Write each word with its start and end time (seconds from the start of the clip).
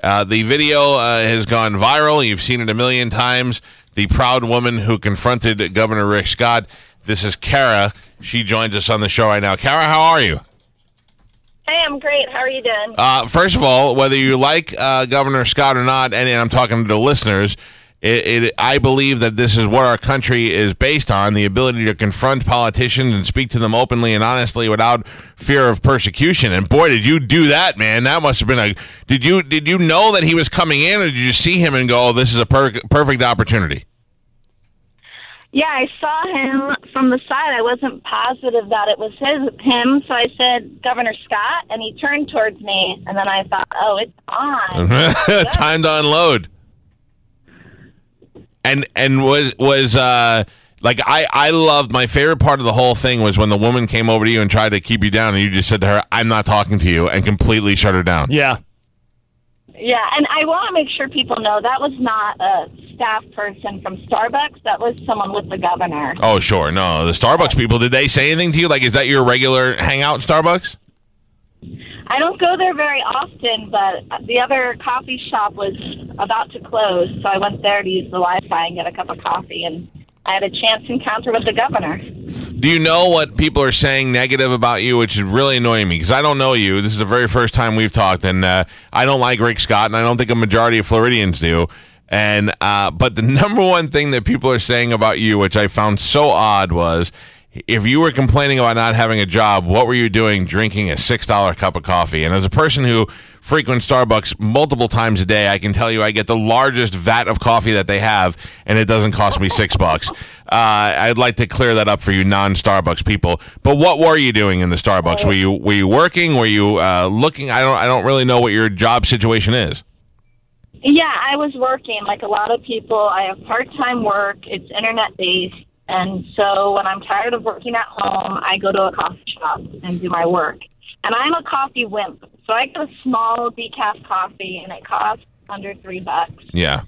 Uh, 0.00 0.22
the 0.22 0.44
video 0.44 0.92
uh, 0.92 1.18
has 1.22 1.44
gone 1.44 1.72
viral. 1.72 2.24
You've 2.24 2.40
seen 2.40 2.60
it 2.60 2.68
a 2.68 2.74
million 2.74 3.10
times. 3.10 3.60
The 3.94 4.06
proud 4.06 4.44
woman 4.44 4.78
who 4.78 4.96
confronted 4.96 5.74
Governor 5.74 6.06
Rick 6.06 6.28
Scott. 6.28 6.66
This 7.06 7.24
is 7.24 7.34
Cara. 7.34 7.92
She 8.20 8.44
joins 8.44 8.76
us 8.76 8.88
on 8.88 9.00
the 9.00 9.08
show 9.08 9.26
right 9.26 9.42
now. 9.42 9.56
Cara, 9.56 9.86
how 9.86 10.00
are 10.00 10.20
you? 10.20 10.40
Hey, 11.66 11.80
I'm 11.84 11.98
great. 11.98 12.28
How 12.30 12.38
are 12.38 12.48
you 12.48 12.62
doing? 12.62 12.94
Uh, 12.96 13.26
first 13.26 13.56
of 13.56 13.64
all, 13.64 13.96
whether 13.96 14.14
you 14.14 14.38
like 14.38 14.72
uh, 14.78 15.04
Governor 15.06 15.44
Scott 15.44 15.76
or 15.76 15.82
not, 15.82 16.14
and 16.14 16.28
I'm 16.28 16.48
talking 16.48 16.84
to 16.84 16.88
the 16.88 16.98
listeners, 16.98 17.56
it, 18.00 18.44
it, 18.44 18.54
I 18.56 18.78
believe 18.78 19.18
that 19.20 19.36
this 19.36 19.56
is 19.56 19.66
what 19.66 19.84
our 19.84 19.98
country 19.98 20.54
is 20.54 20.72
based 20.72 21.10
on 21.10 21.34
the 21.34 21.44
ability 21.44 21.84
to 21.86 21.96
confront 21.96 22.46
politicians 22.46 23.12
and 23.12 23.26
speak 23.26 23.50
to 23.50 23.58
them 23.58 23.74
openly 23.74 24.14
and 24.14 24.22
honestly 24.22 24.68
without 24.68 25.06
fear 25.36 25.68
of 25.68 25.82
persecution. 25.82 26.52
And 26.52 26.68
boy, 26.68 26.90
did 26.90 27.04
you 27.04 27.18
do 27.18 27.48
that, 27.48 27.76
man. 27.76 28.04
That 28.04 28.22
must 28.22 28.38
have 28.38 28.48
been 28.48 28.58
a. 28.58 28.74
Did 29.08 29.24
you 29.24 29.42
did 29.42 29.66
you 29.66 29.78
know 29.78 30.12
that 30.12 30.22
he 30.22 30.34
was 30.34 30.48
coming 30.48 30.80
in, 30.80 31.00
or 31.00 31.06
did 31.06 31.16
you 31.16 31.32
see 31.32 31.58
him 31.58 31.74
and 31.74 31.88
go, 31.88 32.08
oh, 32.08 32.12
this 32.12 32.32
is 32.32 32.40
a 32.40 32.46
per- 32.46 32.80
perfect 32.88 33.22
opportunity? 33.22 33.84
Yeah, 35.50 35.66
I 35.66 35.88
saw 35.98 36.26
him 36.26 36.76
from 36.92 37.10
the 37.10 37.18
side. 37.26 37.54
I 37.56 37.62
wasn't 37.62 38.04
positive 38.04 38.68
that 38.68 38.92
it 38.92 38.98
was 38.98 39.12
his 39.18 39.48
him, 39.60 40.02
so 40.06 40.14
I 40.14 40.26
said 40.40 40.82
Governor 40.84 41.14
Scott, 41.24 41.64
and 41.70 41.82
he 41.82 41.98
turned 41.98 42.28
towards 42.30 42.60
me, 42.60 43.02
and 43.06 43.16
then 43.16 43.26
I 43.26 43.42
thought, 43.44 43.66
oh, 43.74 43.98
it's 44.00 44.12
on. 44.28 44.88
Time 45.52 45.82
to 45.82 45.98
unload. 45.98 46.48
And 48.64 48.86
and 48.96 49.24
was 49.24 49.54
was 49.58 49.96
uh 49.96 50.44
like 50.80 51.00
I 51.04 51.26
I 51.32 51.50
loved 51.50 51.92
my 51.92 52.06
favorite 52.06 52.38
part 52.38 52.60
of 52.60 52.64
the 52.64 52.72
whole 52.72 52.94
thing 52.94 53.22
was 53.22 53.38
when 53.38 53.48
the 53.48 53.56
woman 53.56 53.86
came 53.86 54.10
over 54.10 54.24
to 54.24 54.30
you 54.30 54.40
and 54.40 54.50
tried 54.50 54.70
to 54.70 54.80
keep 54.80 55.02
you 55.04 55.10
down, 55.10 55.34
and 55.34 55.42
you 55.42 55.50
just 55.50 55.68
said 55.68 55.80
to 55.82 55.86
her, 55.86 56.02
"I'm 56.12 56.28
not 56.28 56.44
talking 56.46 56.78
to 56.80 56.88
you," 56.88 57.08
and 57.08 57.24
completely 57.24 57.76
shut 57.76 57.94
her 57.94 58.02
down. 58.02 58.28
Yeah. 58.30 58.58
Yeah, 59.80 60.02
and 60.16 60.26
I 60.26 60.44
want 60.44 60.66
to 60.68 60.74
make 60.74 60.88
sure 60.96 61.08
people 61.08 61.36
know 61.36 61.60
that 61.62 61.80
was 61.80 61.92
not 62.00 62.40
a 62.40 62.66
staff 62.94 63.22
person 63.32 63.80
from 63.80 63.96
Starbucks. 64.08 64.60
That 64.64 64.80
was 64.80 64.96
someone 65.06 65.32
with 65.32 65.48
the 65.48 65.56
governor. 65.56 66.14
Oh, 66.20 66.40
sure. 66.40 66.72
No, 66.72 67.06
the 67.06 67.12
Starbucks 67.12 67.56
people, 67.56 67.78
did 67.78 67.92
they 67.92 68.08
say 68.08 68.32
anything 68.32 68.50
to 68.52 68.58
you? 68.58 68.66
Like, 68.66 68.82
is 68.82 68.94
that 68.94 69.06
your 69.06 69.24
regular 69.24 69.76
hangout 69.76 70.20
Starbucks? 70.20 70.78
I 72.08 72.18
don't 72.18 72.40
go 72.40 72.56
there 72.60 72.74
very 72.74 73.00
often, 73.02 73.70
but 73.70 74.26
the 74.26 74.40
other 74.40 74.76
coffee 74.82 75.20
shop 75.30 75.54
was 75.54 75.74
about 76.18 76.50
to 76.52 76.60
close, 76.60 77.08
so 77.22 77.28
I 77.28 77.38
went 77.38 77.62
there 77.62 77.82
to 77.82 77.88
use 77.88 78.04
the 78.06 78.18
Wi-Fi 78.18 78.66
and 78.66 78.76
get 78.76 78.86
a 78.86 78.92
cup 78.92 79.10
of 79.10 79.18
coffee, 79.18 79.64
and 79.64 79.88
I 80.26 80.34
had 80.34 80.42
a 80.42 80.50
chance 80.50 80.82
encounter 80.88 81.32
with 81.32 81.46
the 81.46 81.52
governor. 81.52 81.98
Do 81.98 82.68
you 82.68 82.78
know 82.78 83.08
what 83.08 83.36
people 83.36 83.62
are 83.62 83.72
saying 83.72 84.12
negative 84.12 84.52
about 84.52 84.82
you, 84.82 84.98
which 84.98 85.16
is 85.16 85.22
really 85.22 85.56
annoying 85.56 85.88
me 85.88 85.96
because 85.96 86.10
I 86.10 86.20
don't 86.20 86.38
know 86.38 86.52
you. 86.52 86.82
This 86.82 86.92
is 86.92 86.98
the 86.98 87.04
very 87.04 87.28
first 87.28 87.54
time 87.54 87.76
we've 87.76 87.92
talked, 87.92 88.24
and 88.24 88.44
uh, 88.44 88.64
I 88.92 89.04
don't 89.04 89.20
like 89.20 89.40
Rick 89.40 89.58
Scott, 89.60 89.86
and 89.86 89.96
I 89.96 90.02
don't 90.02 90.18
think 90.18 90.30
a 90.30 90.34
majority 90.34 90.78
of 90.78 90.86
Floridians 90.86 91.40
do. 91.40 91.66
And 92.08 92.52
uh, 92.60 92.90
but 92.90 93.14
the 93.14 93.22
number 93.40 93.62
one 93.62 93.88
thing 93.88 94.10
that 94.10 94.24
people 94.24 94.50
are 94.50 94.60
saying 94.60 94.92
about 94.92 95.18
you, 95.18 95.38
which 95.38 95.56
I 95.56 95.68
found 95.68 96.00
so 96.00 96.28
odd, 96.28 96.72
was 96.72 97.12
if 97.66 97.86
you 97.86 98.00
were 98.00 98.12
complaining 98.12 98.58
about 98.58 98.76
not 98.76 98.94
having 98.94 99.20
a 99.20 99.26
job, 99.26 99.66
what 99.66 99.86
were 99.86 99.94
you 99.94 100.08
doing 100.08 100.44
drinking 100.44 100.90
a 100.90 100.96
six 100.98 101.26
dollar 101.26 101.54
cup 101.54 101.76
of 101.76 101.82
coffee? 101.82 102.24
And 102.24 102.34
as 102.34 102.44
a 102.44 102.50
person 102.50 102.84
who 102.84 103.06
frequents 103.48 103.86
Starbucks 103.86 104.38
multiple 104.38 104.88
times 104.88 105.20
a 105.20 105.26
day, 105.26 105.48
I 105.48 105.58
can 105.58 105.72
tell 105.72 105.90
you 105.90 106.02
I 106.02 106.10
get 106.10 106.26
the 106.26 106.36
largest 106.36 106.94
vat 106.94 107.28
of 107.28 107.40
coffee 107.40 107.72
that 107.72 107.86
they 107.86 107.98
have, 107.98 108.36
and 108.66 108.78
it 108.78 108.84
doesn't 108.84 109.12
cost 109.12 109.40
me 109.40 109.48
six 109.48 109.76
bucks. 109.76 110.10
Uh, 110.50 110.96
I'd 110.96 111.18
like 111.18 111.36
to 111.36 111.46
clear 111.46 111.74
that 111.74 111.88
up 111.88 112.00
for 112.00 112.10
you 112.10 112.24
non-Starbucks 112.24 113.04
people. 113.04 113.38
But 113.62 113.76
what 113.76 113.98
were 113.98 114.16
you 114.16 114.32
doing 114.32 114.60
in 114.60 114.70
the 114.70 114.76
Starbucks? 114.76 115.26
Were 115.26 115.34
you 115.34 115.52
were 115.52 115.74
you 115.74 115.86
working? 115.86 116.36
Were 116.36 116.46
you 116.46 116.80
uh, 116.80 117.06
looking? 117.12 117.50
I 117.50 117.60
don't 117.60 117.76
I 117.76 117.84
don't 117.84 118.06
really 118.06 118.24
know 118.24 118.40
what 118.40 118.52
your 118.52 118.70
job 118.70 119.04
situation 119.04 119.52
is. 119.52 119.84
Yeah, 120.72 121.04
I 121.04 121.36
was 121.36 121.52
working 121.54 122.00
like 122.06 122.22
a 122.22 122.26
lot 122.26 122.50
of 122.50 122.62
people. 122.62 122.98
I 122.98 123.24
have 123.24 123.44
part-time 123.44 124.02
work. 124.04 124.38
It's 124.46 124.70
internet-based. 124.74 125.66
And 125.88 126.24
so 126.34 126.72
when 126.76 126.86
I'm 126.86 127.02
tired 127.02 127.34
of 127.34 127.42
working 127.42 127.74
at 127.74 127.86
home, 127.86 128.38
I 128.42 128.56
go 128.56 128.72
to 128.72 128.84
a 128.84 128.92
coffee 128.92 129.24
shop 129.38 129.60
and 129.82 130.00
do 130.00 130.08
my 130.08 130.24
work. 130.24 130.60
And 131.04 131.14
I'm 131.14 131.34
a 131.34 131.42
coffee 131.42 131.84
wimp. 131.84 132.24
So 132.48 132.54
I 132.54 132.66
get 132.66 132.80
a 132.80 132.88
small 133.02 133.50
decaf 133.50 134.02
coffee 134.06 134.62
and 134.64 134.72
it 134.72 134.84
costs 134.84 135.26
under 135.50 135.74
three 135.74 136.00
bucks. 136.00 136.44
Yeah. 136.52 136.82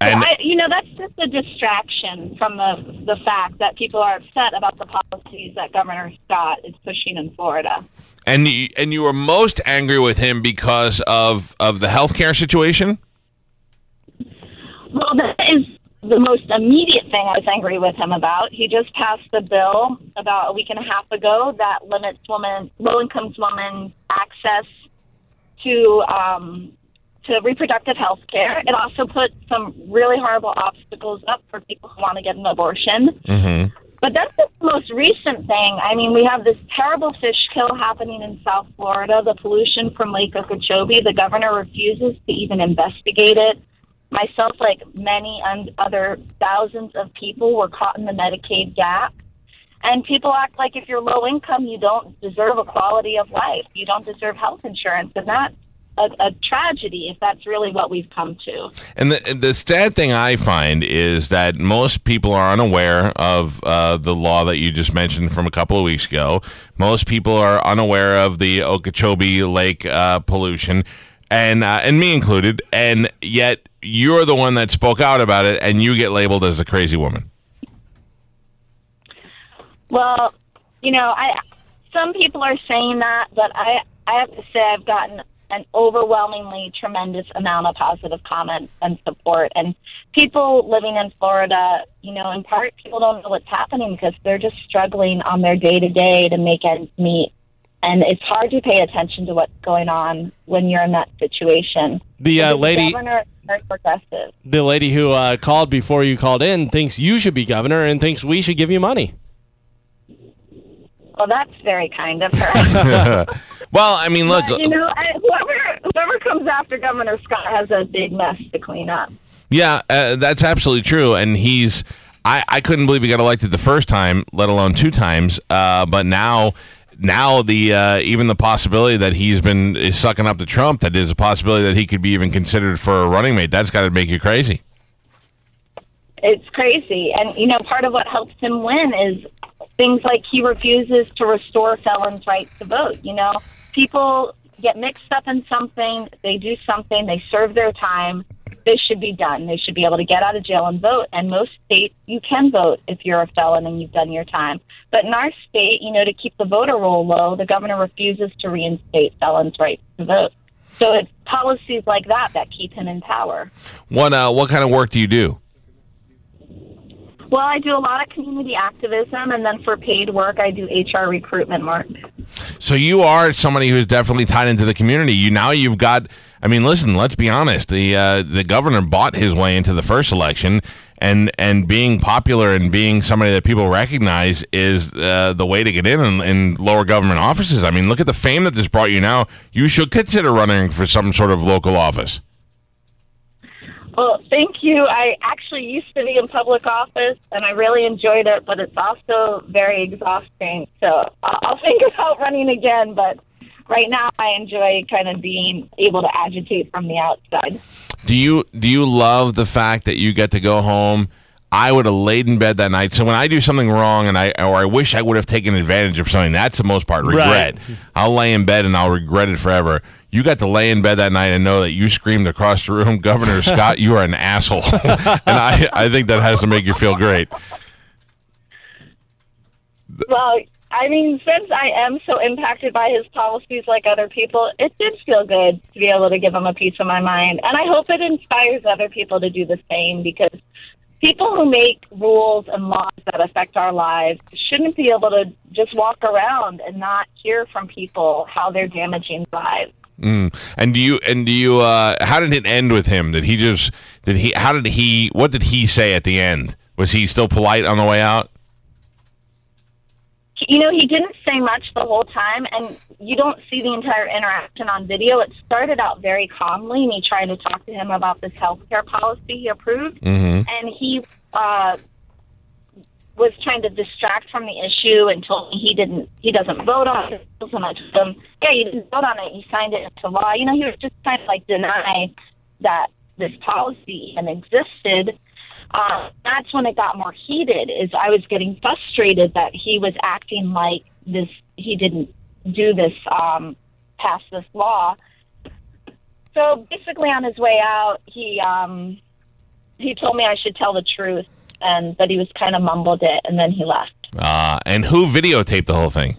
And 0.00 0.22
so 0.22 0.28
I, 0.28 0.34
you 0.38 0.54
know, 0.56 0.66
that's 0.68 0.88
just 0.96 1.14
a 1.18 1.26
distraction 1.26 2.36
from 2.38 2.56
the 2.56 3.02
the 3.06 3.16
fact 3.24 3.58
that 3.58 3.76
people 3.76 4.00
are 4.00 4.16
upset 4.16 4.54
about 4.56 4.78
the 4.78 4.86
policies 4.86 5.54
that 5.56 5.72
Governor 5.72 6.12
Scott 6.24 6.58
is 6.64 6.74
pushing 6.84 7.16
in 7.16 7.34
Florida. 7.34 7.84
And 8.26 8.46
you, 8.46 8.68
and 8.76 8.92
you 8.92 9.02
were 9.02 9.12
most 9.12 9.60
angry 9.64 9.98
with 9.98 10.18
him 10.18 10.42
because 10.42 11.00
of 11.06 11.56
of 11.58 11.80
the 11.80 11.88
healthcare 11.88 12.36
situation. 12.36 12.98
Well, 14.92 15.14
that 15.16 15.50
is 15.52 15.64
the 16.02 16.20
most 16.20 16.44
immediate 16.54 17.04
thing 17.04 17.26
I 17.26 17.38
was 17.38 17.44
angry 17.52 17.78
with 17.78 17.96
him 17.96 18.12
about. 18.12 18.52
He 18.52 18.68
just 18.68 18.94
passed 18.94 19.32
a 19.32 19.40
bill 19.40 19.98
about 20.16 20.50
a 20.50 20.52
week 20.52 20.68
and 20.70 20.78
a 20.78 20.82
half 20.82 21.10
ago 21.10 21.54
that 21.58 21.88
limits 21.88 22.20
women, 22.28 22.70
low 22.78 23.00
income 23.00 23.34
women, 23.38 23.92
access 24.12 24.66
to 25.62 26.04
um, 26.12 26.72
to 27.24 27.40
reproductive 27.42 27.96
health 27.96 28.20
care. 28.30 28.60
It 28.60 28.74
also 28.74 29.06
put 29.06 29.32
some 29.48 29.74
really 29.88 30.16
horrible 30.18 30.52
obstacles 30.56 31.22
up 31.26 31.42
for 31.50 31.60
people 31.60 31.88
who 31.88 32.02
want 32.02 32.18
to 32.18 32.22
get 32.22 32.36
an 32.36 32.44
abortion. 32.44 33.20
Mm-hmm. 33.26 33.74
But 34.00 34.12
that's 34.14 34.36
the 34.36 34.48
most 34.60 34.90
recent 34.92 35.46
thing. 35.46 35.78
I 35.82 35.94
mean, 35.94 36.12
we 36.12 36.24
have 36.28 36.44
this 36.44 36.58
terrible 36.76 37.14
fish 37.20 37.36
kill 37.54 37.74
happening 37.74 38.20
in 38.20 38.38
South 38.44 38.66
Florida, 38.76 39.22
the 39.24 39.34
pollution 39.40 39.94
from 39.96 40.12
Lake 40.12 40.36
Okeechobee. 40.36 41.00
The 41.00 41.14
governor 41.14 41.54
refuses 41.54 42.14
to 42.26 42.32
even 42.32 42.60
investigate 42.60 43.38
it 43.38 43.62
myself, 44.10 44.52
like 44.60 44.82
many 44.94 45.40
and 45.44 45.70
other 45.78 46.18
thousands 46.38 46.92
of 46.94 47.12
people, 47.14 47.56
were 47.56 47.68
caught 47.68 47.98
in 47.98 48.04
the 48.04 48.12
Medicaid 48.12 48.76
gap. 48.76 49.14
And 49.84 50.02
people 50.02 50.32
act 50.32 50.58
like 50.58 50.76
if 50.76 50.88
you're 50.88 51.00
low 51.00 51.26
income, 51.26 51.66
you 51.66 51.78
don't 51.78 52.18
deserve 52.20 52.56
a 52.58 52.64
quality 52.64 53.18
of 53.18 53.30
life. 53.30 53.66
You 53.74 53.84
don't 53.84 54.04
deserve 54.04 54.34
health 54.34 54.64
insurance. 54.64 55.12
And 55.14 55.28
that's 55.28 55.54
a, 55.98 56.04
a 56.20 56.30
tragedy 56.42 57.08
if 57.10 57.18
that's 57.20 57.46
really 57.46 57.70
what 57.70 57.90
we've 57.90 58.08
come 58.10 58.36
to. 58.46 58.70
And 58.96 59.12
the, 59.12 59.34
the 59.34 59.54
sad 59.54 59.94
thing 59.94 60.10
I 60.10 60.36
find 60.36 60.82
is 60.82 61.28
that 61.28 61.56
most 61.56 62.04
people 62.04 62.32
are 62.32 62.50
unaware 62.50 63.12
of 63.16 63.62
uh, 63.62 63.98
the 63.98 64.14
law 64.14 64.44
that 64.44 64.56
you 64.56 64.72
just 64.72 64.94
mentioned 64.94 65.32
from 65.32 65.46
a 65.46 65.50
couple 65.50 65.78
of 65.78 65.84
weeks 65.84 66.06
ago. 66.06 66.40
Most 66.78 67.06
people 67.06 67.36
are 67.36 67.64
unaware 67.64 68.18
of 68.18 68.38
the 68.38 68.62
Okeechobee 68.62 69.42
Lake 69.44 69.86
uh, 69.86 70.20
pollution, 70.20 70.84
and 71.30 71.62
uh, 71.62 71.80
and 71.82 72.00
me 72.00 72.14
included. 72.14 72.62
And 72.72 73.12
yet 73.20 73.68
you're 73.82 74.24
the 74.24 74.34
one 74.34 74.54
that 74.54 74.70
spoke 74.70 75.00
out 75.00 75.20
about 75.20 75.44
it, 75.44 75.58
and 75.62 75.82
you 75.82 75.96
get 75.96 76.10
labeled 76.10 76.42
as 76.42 76.58
a 76.58 76.64
crazy 76.64 76.96
woman. 76.96 77.30
Well, 79.90 80.34
you 80.82 80.92
know, 80.92 81.12
I 81.16 81.38
some 81.92 82.12
people 82.12 82.42
are 82.42 82.58
saying 82.68 82.98
that, 82.98 83.28
but 83.34 83.50
I 83.54 83.82
I 84.06 84.20
have 84.20 84.30
to 84.30 84.42
say 84.52 84.60
I've 84.60 84.84
gotten 84.84 85.22
an 85.50 85.64
overwhelmingly 85.74 86.72
tremendous 86.78 87.26
amount 87.34 87.66
of 87.66 87.74
positive 87.76 88.22
comments 88.24 88.72
and 88.82 88.98
support. 89.06 89.52
And 89.54 89.74
people 90.14 90.68
living 90.68 90.96
in 90.96 91.12
Florida, 91.18 91.84
you 92.02 92.12
know, 92.12 92.32
in 92.32 92.42
part, 92.42 92.74
people 92.82 92.98
don't 92.98 93.22
know 93.22 93.28
what's 93.28 93.48
happening 93.48 93.92
because 93.92 94.14
they're 94.24 94.38
just 94.38 94.56
struggling 94.66 95.22
on 95.22 95.42
their 95.42 95.56
day 95.56 95.78
to 95.78 95.88
day 95.88 96.28
to 96.28 96.38
make 96.38 96.64
ends 96.64 96.90
meet. 96.98 97.32
And 97.82 98.02
it's 98.06 98.22
hard 98.22 98.50
to 98.50 98.62
pay 98.62 98.80
attention 98.80 99.26
to 99.26 99.34
what's 99.34 99.52
going 99.62 99.90
on 99.90 100.32
when 100.46 100.70
you're 100.70 100.82
in 100.82 100.92
that 100.92 101.10
situation. 101.18 102.00
The 102.18 102.42
uh, 102.42 102.56
lady. 102.56 102.90
Governor. 102.90 103.24
The 104.46 104.62
lady 104.62 104.90
who 104.90 105.10
uh, 105.10 105.36
called 105.36 105.68
before 105.68 106.02
you 106.02 106.16
called 106.16 106.42
in 106.42 106.70
thinks 106.70 106.98
you 106.98 107.20
should 107.20 107.34
be 107.34 107.44
governor 107.44 107.84
and 107.84 108.00
thinks 108.00 108.24
we 108.24 108.40
should 108.40 108.56
give 108.56 108.70
you 108.70 108.80
money. 108.80 109.14
Well, 111.16 111.28
that's 111.28 111.52
very 111.62 111.88
kind 111.88 112.22
of 112.22 112.32
her. 112.32 113.26
well, 113.72 113.96
I 114.00 114.08
mean, 114.08 114.28
look, 114.28 114.44
but, 114.48 114.60
you 114.60 114.68
know, 114.68 114.92
whoever 115.20 115.80
whoever 115.84 116.18
comes 116.18 116.48
after 116.48 116.76
Governor 116.76 117.18
Scott 117.22 117.46
has 117.46 117.70
a 117.70 117.84
big 117.84 118.12
mess 118.12 118.36
to 118.52 118.58
clean 118.58 118.90
up. 118.90 119.12
Yeah, 119.50 119.82
uh, 119.88 120.16
that's 120.16 120.42
absolutely 120.42 120.82
true, 120.82 121.14
and 121.14 121.36
he's. 121.36 121.84
I, 122.26 122.42
I 122.48 122.60
couldn't 122.62 122.86
believe 122.86 123.02
he 123.02 123.08
got 123.08 123.20
elected 123.20 123.50
the 123.50 123.58
first 123.58 123.86
time, 123.86 124.24
let 124.32 124.48
alone 124.48 124.72
two 124.72 124.90
times. 124.90 125.38
Uh, 125.50 125.84
but 125.84 126.06
now 126.06 126.54
now 126.98 127.42
the 127.42 127.74
uh, 127.74 127.98
even 127.98 128.26
the 128.26 128.34
possibility 128.34 128.96
that 128.96 129.12
he's 129.12 129.40
been 129.40 129.76
is 129.76 129.98
sucking 129.98 130.26
up 130.26 130.38
to 130.38 130.46
Trump, 130.46 130.80
that 130.80 130.96
is 130.96 131.10
a 131.10 131.14
possibility 131.14 131.64
that 131.64 131.76
he 131.76 131.86
could 131.86 132.02
be 132.02 132.10
even 132.10 132.30
considered 132.30 132.80
for 132.80 133.02
a 133.02 133.08
running 133.08 133.34
mate. 133.34 133.50
That's 133.50 133.70
got 133.70 133.82
to 133.82 133.90
make 133.90 134.08
you 134.08 134.18
crazy. 134.18 134.62
It's 136.22 136.48
crazy, 136.50 137.12
and 137.12 137.36
you 137.36 137.46
know, 137.46 137.58
part 137.58 137.84
of 137.84 137.92
what 137.92 138.06
helps 138.06 138.34
him 138.40 138.62
win 138.62 138.94
is 138.94 139.26
things 139.76 140.00
like 140.04 140.24
he 140.24 140.42
refuses 140.42 141.10
to 141.16 141.26
restore 141.26 141.76
felons' 141.78 142.26
rights 142.26 142.50
to 142.58 142.64
vote. 142.64 142.98
You 143.02 143.14
know, 143.14 143.40
people 143.72 144.34
get 144.60 144.76
mixed 144.76 145.10
up 145.12 145.24
in 145.26 145.44
something, 145.48 146.08
they 146.22 146.36
do 146.38 146.56
something, 146.66 147.06
they 147.06 147.22
serve 147.30 147.54
their 147.54 147.72
time, 147.72 148.24
this 148.66 148.80
should 148.80 149.00
be 149.00 149.12
done. 149.12 149.46
They 149.46 149.56
should 149.56 149.74
be 149.74 149.84
able 149.86 149.98
to 149.98 150.04
get 150.04 150.22
out 150.22 150.36
of 150.36 150.44
jail 150.44 150.66
and 150.66 150.80
vote. 150.80 151.06
And 151.12 151.28
most 151.28 151.50
states, 151.66 151.94
you 152.06 152.20
can 152.20 152.50
vote 152.50 152.80
if 152.88 153.00
you're 153.04 153.20
a 153.20 153.26
felon 153.28 153.66
and 153.66 153.80
you've 153.80 153.92
done 153.92 154.10
your 154.10 154.24
time. 154.24 154.60
But 154.90 155.04
in 155.04 155.12
our 155.12 155.30
state, 155.48 155.80
you 155.80 155.92
know, 155.92 156.04
to 156.04 156.12
keep 156.12 156.36
the 156.38 156.44
voter 156.44 156.76
roll 156.76 157.06
low, 157.06 157.36
the 157.36 157.46
governor 157.46 157.78
refuses 157.78 158.30
to 158.40 158.48
reinstate 158.48 159.14
felons' 159.20 159.56
rights 159.58 159.82
to 159.98 160.04
vote. 160.04 160.32
So 160.78 160.94
it's 160.94 161.10
policies 161.24 161.82
like 161.86 162.06
that 162.08 162.32
that 162.34 162.50
keep 162.50 162.72
him 162.72 162.88
in 162.88 163.00
power. 163.00 163.50
What 163.88 164.12
uh, 164.12 164.32
what 164.32 164.50
kind 164.50 164.64
of 164.64 164.70
work 164.70 164.90
do 164.90 164.98
you 164.98 165.06
do? 165.06 165.40
Well, 167.34 167.42
I 167.44 167.58
do 167.58 167.76
a 167.76 167.82
lot 167.82 168.00
of 168.00 168.10
community 168.10 168.54
activism, 168.54 169.32
and 169.32 169.44
then 169.44 169.60
for 169.64 169.76
paid 169.76 170.08
work, 170.08 170.38
I 170.38 170.52
do 170.52 170.66
HR 170.66 171.08
recruitment 171.08 171.66
work. 171.66 171.88
So 172.60 172.76
you 172.76 173.00
are 173.00 173.32
somebody 173.32 173.70
who's 173.70 173.88
definitely 173.88 174.24
tied 174.24 174.46
into 174.46 174.64
the 174.64 174.72
community. 174.72 175.14
You 175.14 175.32
now 175.32 175.50
you've 175.50 175.76
got. 175.76 176.06
I 176.42 176.46
mean, 176.46 176.62
listen. 176.62 176.94
Let's 176.94 177.16
be 177.16 177.28
honest. 177.28 177.70
The 177.70 177.96
uh, 177.96 178.22
the 178.22 178.44
governor 178.44 178.82
bought 178.82 179.16
his 179.16 179.34
way 179.34 179.56
into 179.56 179.74
the 179.74 179.82
first 179.82 180.12
election, 180.12 180.60
and 180.98 181.32
and 181.36 181.66
being 181.66 181.98
popular 181.98 182.54
and 182.54 182.70
being 182.70 183.02
somebody 183.02 183.32
that 183.32 183.42
people 183.42 183.68
recognize 183.68 184.44
is 184.52 184.92
uh, 184.94 185.32
the 185.36 185.44
way 185.44 185.64
to 185.64 185.72
get 185.72 185.88
in, 185.88 186.00
in 186.00 186.20
in 186.20 186.54
lower 186.54 186.84
government 186.84 187.18
offices. 187.18 187.64
I 187.64 187.72
mean, 187.72 187.88
look 187.88 187.98
at 187.98 188.06
the 188.06 188.14
fame 188.14 188.44
that 188.44 188.54
this 188.54 188.68
brought 188.68 188.92
you. 188.92 189.00
Now 189.00 189.26
you 189.50 189.66
should 189.66 189.90
consider 189.90 190.30
running 190.30 190.70
for 190.70 190.86
some 190.86 191.12
sort 191.12 191.32
of 191.32 191.42
local 191.42 191.76
office. 191.76 192.20
Well, 193.96 194.20
thank 194.30 194.62
you. 194.62 194.84
I 194.84 195.16
actually 195.22 195.64
used 195.64 195.94
to 195.94 196.04
be 196.04 196.16
in 196.16 196.28
public 196.28 196.66
office, 196.66 197.18
and 197.32 197.44
I 197.44 197.50
really 197.50 197.86
enjoyed 197.86 198.26
it, 198.26 198.44
but 198.44 198.58
it's 198.58 198.76
also 198.76 199.44
very 199.48 199.82
exhausting. 199.82 200.66
So 200.80 201.14
I'll 201.22 201.38
I'll 201.42 201.60
think 201.64 201.82
about 201.94 202.18
running 202.20 202.48
again, 202.48 202.94
but 202.94 203.18
right 203.68 203.88
now 203.88 204.10
I 204.18 204.34
enjoy 204.38 204.84
kind 204.90 205.08
of 205.08 205.20
being 205.20 205.68
able 205.78 206.02
to 206.02 206.10
agitate 206.18 206.70
from 206.70 206.88
the 206.88 206.98
outside. 206.98 207.60
Do 208.06 208.14
you 208.14 208.44
do 208.58 208.68
you 208.68 208.84
love 208.84 209.34
the 209.34 209.46
fact 209.46 209.84
that 209.84 209.98
you 209.98 210.12
get 210.12 210.30
to 210.32 210.40
go 210.40 210.60
home? 210.62 211.08
I 211.52 211.70
would 211.70 211.86
have 211.86 211.94
laid 211.94 212.26
in 212.26 212.38
bed 212.38 212.56
that 212.56 212.72
night. 212.72 212.92
So 212.94 213.04
when 213.04 213.14
I 213.14 213.28
do 213.28 213.40
something 213.40 213.70
wrong 213.70 214.08
and 214.08 214.18
I 214.18 214.30
or 214.38 214.56
I 214.56 214.64
wish 214.64 214.96
I 214.96 215.02
would 215.02 215.16
have 215.16 215.26
taken 215.26 215.54
advantage 215.54 216.00
of 216.00 216.10
something, 216.10 216.32
that's 216.32 216.58
the 216.58 216.64
most 216.64 216.88
part. 216.88 217.04
Regret. 217.04 217.56
I'll 217.94 218.12
lay 218.12 218.34
in 218.34 218.44
bed 218.44 218.64
and 218.64 218.76
I'll 218.76 218.90
regret 218.90 219.28
it 219.28 219.38
forever. 219.38 219.80
You 220.14 220.22
got 220.22 220.38
to 220.38 220.46
lay 220.46 220.70
in 220.70 220.80
bed 220.80 220.98
that 220.98 221.10
night 221.10 221.32
and 221.32 221.42
know 221.42 221.62
that 221.62 221.72
you 221.72 221.88
screamed 221.88 222.28
across 222.28 222.66
the 222.66 222.72
room, 222.72 222.98
Governor 222.98 223.42
Scott, 223.42 223.80
you 223.80 223.96
are 223.96 224.04
an 224.04 224.14
asshole. 224.14 224.62
and 224.84 225.20
I, 225.26 225.68
I 225.72 225.88
think 225.88 226.06
that 226.06 226.22
has 226.22 226.38
to 226.38 226.46
make 226.46 226.64
you 226.64 226.72
feel 226.72 226.94
great. 226.94 227.28
Well, 230.08 230.38
I 230.70 230.86
mean, 230.86 231.20
since 231.26 231.50
I 231.50 231.70
am 231.80 231.98
so 232.06 232.20
impacted 232.20 232.72
by 232.72 232.90
his 232.90 233.08
policies 233.08 233.64
like 233.66 233.86
other 233.90 234.08
people, 234.08 234.52
it 234.60 234.72
did 234.78 234.96
feel 235.04 235.26
good 235.26 235.60
to 235.72 235.80
be 235.80 235.88
able 235.88 236.08
to 236.08 236.18
give 236.20 236.32
him 236.32 236.46
a 236.46 236.54
piece 236.54 236.78
of 236.78 236.86
my 236.86 237.00
mind. 237.00 237.40
And 237.42 237.56
I 237.56 237.66
hope 237.66 237.90
it 237.90 238.00
inspires 238.00 238.62
other 238.64 238.88
people 238.88 239.18
to 239.18 239.30
do 239.30 239.44
the 239.44 239.58
same 239.68 240.04
because 240.04 240.40
people 241.02 241.34
who 241.34 241.44
make 241.44 241.82
rules 241.90 242.46
and 242.46 242.68
laws 242.68 242.92
that 243.06 243.20
affect 243.24 243.56
our 243.56 243.72
lives 243.72 244.20
shouldn't 244.48 244.76
be 244.76 244.92
able 244.96 245.10
to 245.10 245.32
just 245.50 245.74
walk 245.74 245.98
around 246.04 246.60
and 246.64 246.76
not 246.76 247.08
hear 247.20 247.46
from 247.46 247.66
people 247.66 248.28
how 248.32 248.52
they're 248.52 248.68
damaging 248.68 249.26
lives. 249.32 249.72
Mm. 250.00 250.34
And 250.58 250.74
do 250.74 250.80
you 250.80 250.98
and 251.06 251.24
do 251.24 251.30
you 251.32 251.60
uh 251.60 251.94
how 252.00 252.18
did 252.20 252.32
it 252.32 252.46
end 252.46 252.72
with 252.72 252.86
him? 252.86 253.12
Did 253.12 253.24
he 253.24 253.36
just 253.36 253.70
did 254.04 254.16
he 254.16 254.32
how 254.34 254.52
did 254.52 254.66
he 254.66 255.08
what 255.12 255.30
did 255.30 255.44
he 255.44 255.66
say 255.66 255.94
at 255.94 256.04
the 256.04 256.18
end? 256.20 256.56
Was 256.76 256.90
he 256.92 257.06
still 257.06 257.28
polite 257.28 257.64
on 257.64 257.76
the 257.78 257.84
way 257.84 258.00
out? 258.00 258.30
you 260.48 260.58
know, 260.58 260.70
he 260.70 260.84
didn't 260.86 261.14
say 261.26 261.38
much 261.40 261.62
the 261.74 261.80
whole 261.80 262.04
time, 262.04 262.44
and 262.52 262.76
you 262.98 263.16
don't 263.16 263.38
see 263.48 263.62
the 263.62 263.72
entire 263.72 264.06
interaction 264.08 264.68
on 264.68 264.86
video. 264.86 265.20
It 265.20 265.32
started 265.46 265.78
out 265.80 266.02
very 266.02 266.26
calmly, 266.28 266.86
me 266.86 267.00
trying 267.06 267.28
to 267.28 267.36
talk 267.36 267.64
to 267.66 267.72
him 267.72 267.90
about 267.90 268.20
this 268.20 268.32
healthcare 268.32 268.84
policy 268.84 269.22
he 269.38 269.48
approved, 269.48 270.00
Mhm. 270.02 270.44
and 270.46 270.68
he 270.78 271.02
uh, 271.32 271.76
was 273.24 273.32
trying 273.42 273.62
to 273.62 273.70
distract 273.70 274.30
from 274.30 274.44
the 274.44 274.56
issue 274.60 275.08
and 275.08 275.24
told 275.24 275.50
me 275.50 275.58
he 275.58 275.74
didn't, 275.74 276.08
he 276.20 276.30
doesn't 276.30 276.64
vote 276.64 276.86
on 276.86 277.12
it. 277.12 277.26
Told 277.40 277.52
him, 277.52 277.64
yeah, 277.64 278.52
you 278.52 278.64
didn't 278.64 278.90
vote 278.90 279.04
on 279.04 279.16
it. 279.18 279.34
You 279.34 279.42
signed 279.50 279.72
it 279.72 279.82
into 279.82 280.08
law. 280.08 280.32
You 280.34 280.44
know, 280.46 280.54
he 280.54 280.64
was 280.64 280.76
just 280.80 280.94
trying 281.02 281.20
to 281.20 281.24
like 281.24 281.46
deny 281.46 282.12
that 282.60 282.88
this 283.16 283.32
policy 283.44 284.12
even 284.12 284.28
existed 284.28 285.18
uh, 285.74 286.10
that's 286.24 286.52
when 286.54 286.66
it 286.66 286.76
got 286.76 286.96
more 286.96 287.12
heated. 287.26 287.70
Is 287.70 287.90
I 287.98 288.08
was 288.08 288.24
getting 288.28 288.58
frustrated 288.62 289.34
that 289.34 289.50
he 289.52 289.78
was 289.78 289.92
acting 290.02 290.52
like 290.52 290.84
this. 291.06 291.28
He 291.56 291.76
didn't 291.76 292.14
do 292.44 292.74
this, 292.74 292.92
um, 293.10 293.56
pass 293.98 294.20
this 294.30 294.44
law. 294.54 294.96
So 296.34 296.66
basically, 296.70 297.08
on 297.08 297.24
his 297.24 297.36
way 297.38 297.60
out, 297.62 297.98
he 298.06 298.40
um, 298.40 298.98
he 299.78 299.94
told 299.94 300.16
me 300.16 300.24
I 300.24 300.36
should 300.36 300.54
tell 300.54 300.72
the 300.72 300.82
truth, 300.82 301.26
and 301.64 301.96
that 301.96 302.10
he 302.10 302.18
was 302.18 302.28
kind 302.38 302.54
of 302.54 302.62
mumbled 302.62 303.02
it, 303.02 303.20
and 303.24 303.38
then 303.38 303.50
he 303.50 303.64
left. 303.64 303.92
Uh 304.18 304.58
and 304.64 304.86
who 304.86 305.06
videotaped 305.06 305.66
the 305.66 305.74
whole 305.74 305.90
thing? 305.90 306.16